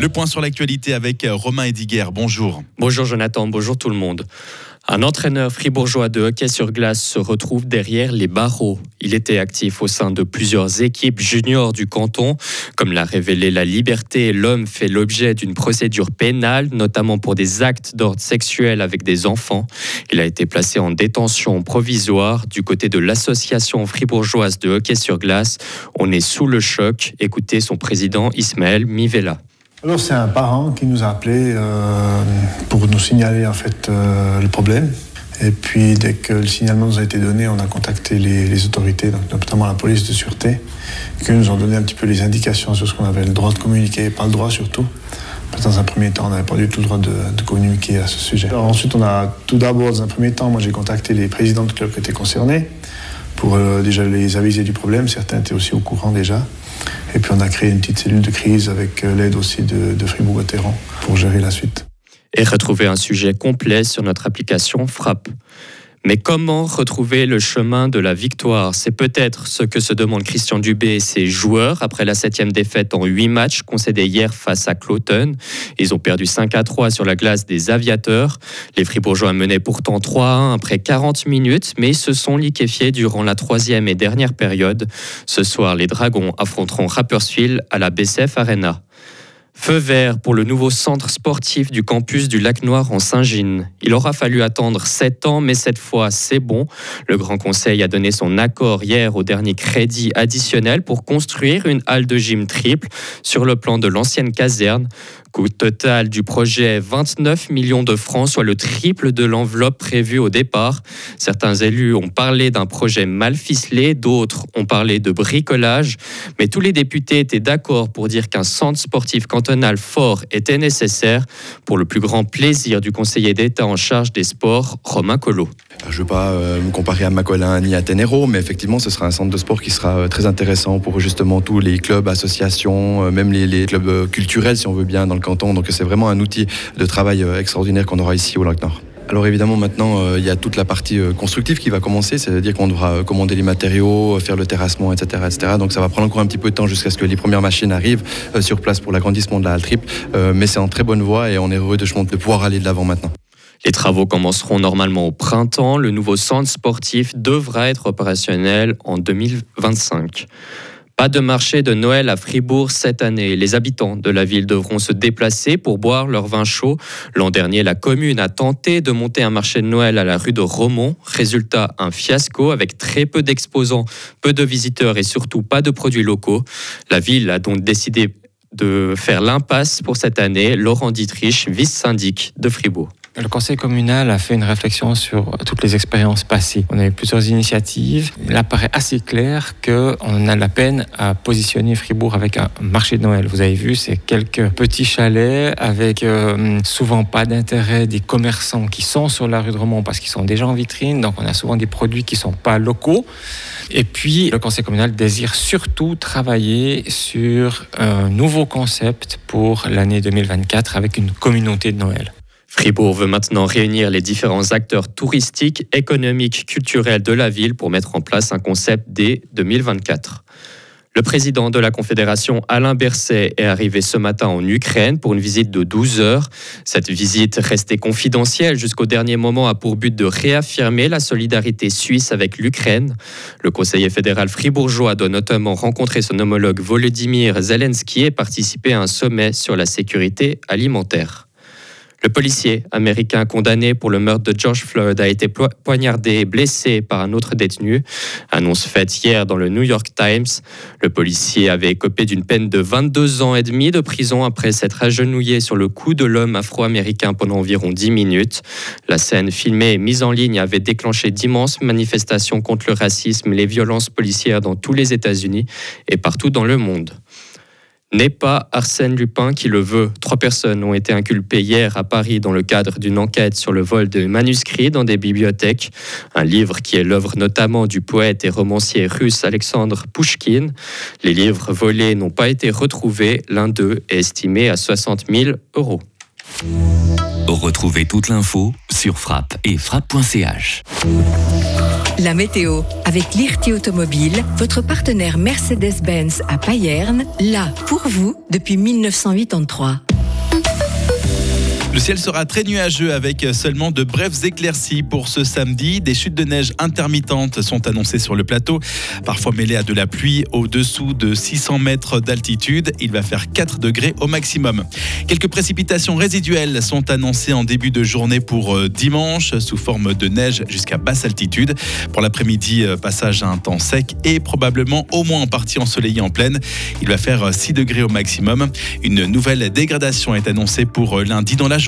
[0.00, 2.04] Le point sur l'actualité avec euh, Romain Ediger.
[2.12, 2.62] Bonjour.
[2.78, 4.24] Bonjour Jonathan, bonjour tout le monde.
[4.86, 8.78] Un entraîneur fribourgeois de hockey sur glace se retrouve derrière les barreaux.
[9.00, 12.36] Il était actif au sein de plusieurs équipes juniors du canton.
[12.76, 17.96] Comme l'a révélé La Liberté, l'homme fait l'objet d'une procédure pénale, notamment pour des actes
[17.96, 19.66] d'ordre sexuel avec des enfants.
[20.12, 25.18] Il a été placé en détention provisoire du côté de l'association fribourgeoise de hockey sur
[25.18, 25.58] glace.
[25.98, 27.14] On est sous le choc.
[27.18, 29.38] Écoutez son président Ismaël Mivella.
[29.84, 32.22] Alors c'est un parent qui nous a appelé euh,
[32.68, 34.92] pour nous signaler en fait euh, le problème.
[35.40, 39.12] Et puis dès que le signalement nous a été donné, on a contacté les, autorités,
[39.30, 40.60] notamment la police de sûreté,
[41.24, 43.52] qui nous ont donné un petit peu les indications sur ce qu'on avait le droit
[43.52, 44.84] de communiquer, pas le droit surtout.
[45.62, 48.18] Dans un premier temps, on n'avait pas du tout le droit de, communiquer à ce
[48.18, 48.52] sujet.
[48.52, 51.72] ensuite, on a tout d'abord, dans un premier temps, moi j'ai contacté les présidents de
[51.72, 52.68] clubs qui étaient concernés
[53.38, 55.06] pour euh, déjà les aviser du problème.
[55.06, 56.44] Certains étaient aussi au courant déjà.
[57.14, 59.94] Et puis on a créé une petite cellule de crise avec euh, l'aide aussi de,
[59.94, 61.86] de Fribourg-Gotteron pour gérer la suite.
[62.34, 65.28] Et retrouver un sujet complet sur notre application Frappe.
[66.04, 68.74] Mais comment retrouver le chemin de la victoire?
[68.74, 72.94] C'est peut-être ce que se demandent Christian Dubé et ses joueurs après la septième défaite
[72.94, 75.32] en huit matchs concédés hier face à Cloton.
[75.78, 78.38] Ils ont perdu 5 à 3 sur la glace des aviateurs.
[78.76, 83.22] Les Fribourgeois menaient pourtant 3 à 1 après 40 minutes, mais se sont liquéfiés durant
[83.22, 84.86] la troisième et dernière période.
[85.26, 88.82] Ce soir, les Dragons affronteront Rapperswil à la BCF Arena.
[89.60, 93.68] Feu vert pour le nouveau centre sportif du campus du Lac Noir en Saint-Gine.
[93.82, 96.66] Il aura fallu attendre sept ans, mais cette fois, c'est bon.
[97.06, 101.82] Le Grand Conseil a donné son accord hier au dernier crédit additionnel pour construire une
[101.86, 102.88] halle de gym triple
[103.22, 104.88] sur le plan de l'ancienne caserne.
[105.38, 110.30] Coût total du projet 29 millions de francs, soit le triple de l'enveloppe prévue au
[110.30, 110.82] départ.
[111.16, 115.96] Certains élus ont parlé d'un projet mal ficelé, d'autres ont parlé de bricolage,
[116.40, 121.24] mais tous les députés étaient d'accord pour dire qu'un centre sportif cantonal fort était nécessaire
[121.64, 125.50] pour le plus grand plaisir du conseiller d'État en charge des sports, Romain Collot.
[125.84, 128.90] Je ne veux pas euh, me comparer à Macolin ni à Ténéro, mais effectivement, ce
[128.90, 132.06] sera un centre de sport qui sera euh, très intéressant pour justement tous les clubs,
[132.08, 135.54] associations, euh, même les, clubs culturels, si on veut bien, dans le canton.
[135.54, 136.46] Donc c'est vraiment un outil
[136.76, 138.82] de travail extraordinaire qu'on aura ici au Lac Nord.
[139.08, 142.68] Alors évidemment maintenant il y a toute la partie constructive qui va commencer, c'est-à-dire qu'on
[142.68, 145.52] devra commander les matériaux, faire le terrassement, etc., etc.
[145.58, 147.42] Donc ça va prendre encore un petit peu de temps jusqu'à ce que les premières
[147.42, 148.02] machines arrivent
[148.40, 149.86] sur place pour l'agrandissement de la halle triple,
[150.34, 152.84] mais c'est en très bonne voie et on est heureux de pouvoir aller de l'avant
[152.84, 153.10] maintenant.
[153.64, 155.78] Les travaux commenceront normalement au printemps.
[155.78, 160.26] Le nouveau centre sportif devra être opérationnel en 2025.
[160.98, 163.36] Pas de marché de Noël à Fribourg cette année.
[163.36, 166.76] Les habitants de la ville devront se déplacer pour boire leur vin chaud.
[167.14, 170.32] L'an dernier, la commune a tenté de monter un marché de Noël à la rue
[170.32, 170.96] de Romont.
[171.04, 173.84] Résultat, un fiasco avec très peu d'exposants,
[174.20, 176.42] peu de visiteurs et surtout pas de produits locaux.
[176.90, 178.12] La ville a donc décidé
[178.52, 180.56] de faire l'impasse pour cette année.
[180.56, 182.88] Laurent Dietrich, vice-syndic de Fribourg.
[183.16, 186.64] Le conseil communal a fait une réflexion sur toutes les expériences passées.
[186.70, 188.12] On a eu plusieurs initiatives.
[188.28, 193.02] Il apparaît assez clair qu'on a la peine à positionner Fribourg avec un marché de
[193.02, 193.26] Noël.
[193.26, 198.82] Vous avez vu, c'est quelques petits chalets avec euh, souvent pas d'intérêt des commerçants qui
[198.82, 201.00] sont sur la rue de Romont parce qu'ils sont déjà en vitrine.
[201.00, 203.04] Donc on a souvent des produits qui sont pas locaux.
[203.72, 210.76] Et puis le conseil communal désire surtout travailler sur un nouveau concept pour l'année 2024
[210.76, 212.12] avec une communauté de Noël.
[212.58, 217.94] Fribourg veut maintenant réunir les différents acteurs touristiques, économiques, culturels de la ville pour mettre
[217.94, 220.24] en place un concept dès 2024.
[220.96, 225.20] Le président de la Confédération, Alain Berset, est arrivé ce matin en Ukraine pour une
[225.20, 226.30] visite de 12 heures.
[226.64, 232.10] Cette visite, restée confidentielle jusqu'au dernier moment, a pour but de réaffirmer la solidarité suisse
[232.10, 232.96] avec l'Ukraine.
[233.44, 238.88] Le conseiller fédéral fribourgeois doit notamment rencontrer son homologue Volodymyr Zelensky et participer à un
[238.88, 241.27] sommet sur la sécurité alimentaire.
[242.00, 246.80] Le policier américain condamné pour le meurtre de George Floyd a été poignardé et blessé
[246.80, 247.82] par un autre détenu.
[248.30, 250.26] Annonce faite hier dans le New York Times.
[250.80, 254.84] Le policier avait écopé d'une peine de 22 ans et demi de prison après s'être
[254.84, 258.42] agenouillé sur le cou de l'homme afro-américain pendant environ 10 minutes.
[258.88, 263.36] La scène filmée et mise en ligne avait déclenché d'immenses manifestations contre le racisme et
[263.36, 265.46] les violences policières dans tous les États-Unis
[265.88, 266.92] et partout dans le monde
[267.92, 269.90] n'est pas Arsène Lupin qui le veut.
[270.00, 273.62] Trois personnes ont été inculpées hier à Paris dans le cadre d'une enquête sur le
[273.62, 275.70] vol de manuscrits dans des bibliothèques.
[276.14, 280.52] Un livre qui est l'œuvre notamment du poète et romancier russe Alexandre Pouchkine.
[281.02, 283.22] Les livres volés n'ont pas été retrouvés.
[283.28, 285.80] L'un d'eux est estimé à 60 000 euros.
[287.28, 290.62] Retrouvez toute l'info sur frappe et frappe.ch.
[291.98, 299.80] La météo avec l'IRT Automobile, votre partenaire Mercedes-Benz à Payerne, là pour vous depuis 1983.
[301.78, 305.80] Le ciel sera très nuageux avec seulement de brèves éclaircies pour ce samedi.
[305.80, 308.58] Des chutes de neige intermittentes sont annoncées sur le plateau,
[309.04, 312.72] parfois mêlées à de la pluie au-dessous de 600 mètres d'altitude.
[312.80, 314.64] Il va faire 4 degrés au maximum.
[315.06, 320.08] Quelques précipitations résiduelles sont annoncées en début de journée pour euh, dimanche sous forme de
[320.08, 321.54] neige jusqu'à basse altitude.
[321.92, 326.00] Pour l'après-midi, euh, passage à un temps sec et probablement au moins en partie ensoleillé
[326.00, 326.40] en pleine.
[326.82, 328.50] Il va faire 6 degrés au maximum.
[328.82, 331.66] Une nouvelle dégradation est annoncée pour euh, lundi dans la journée.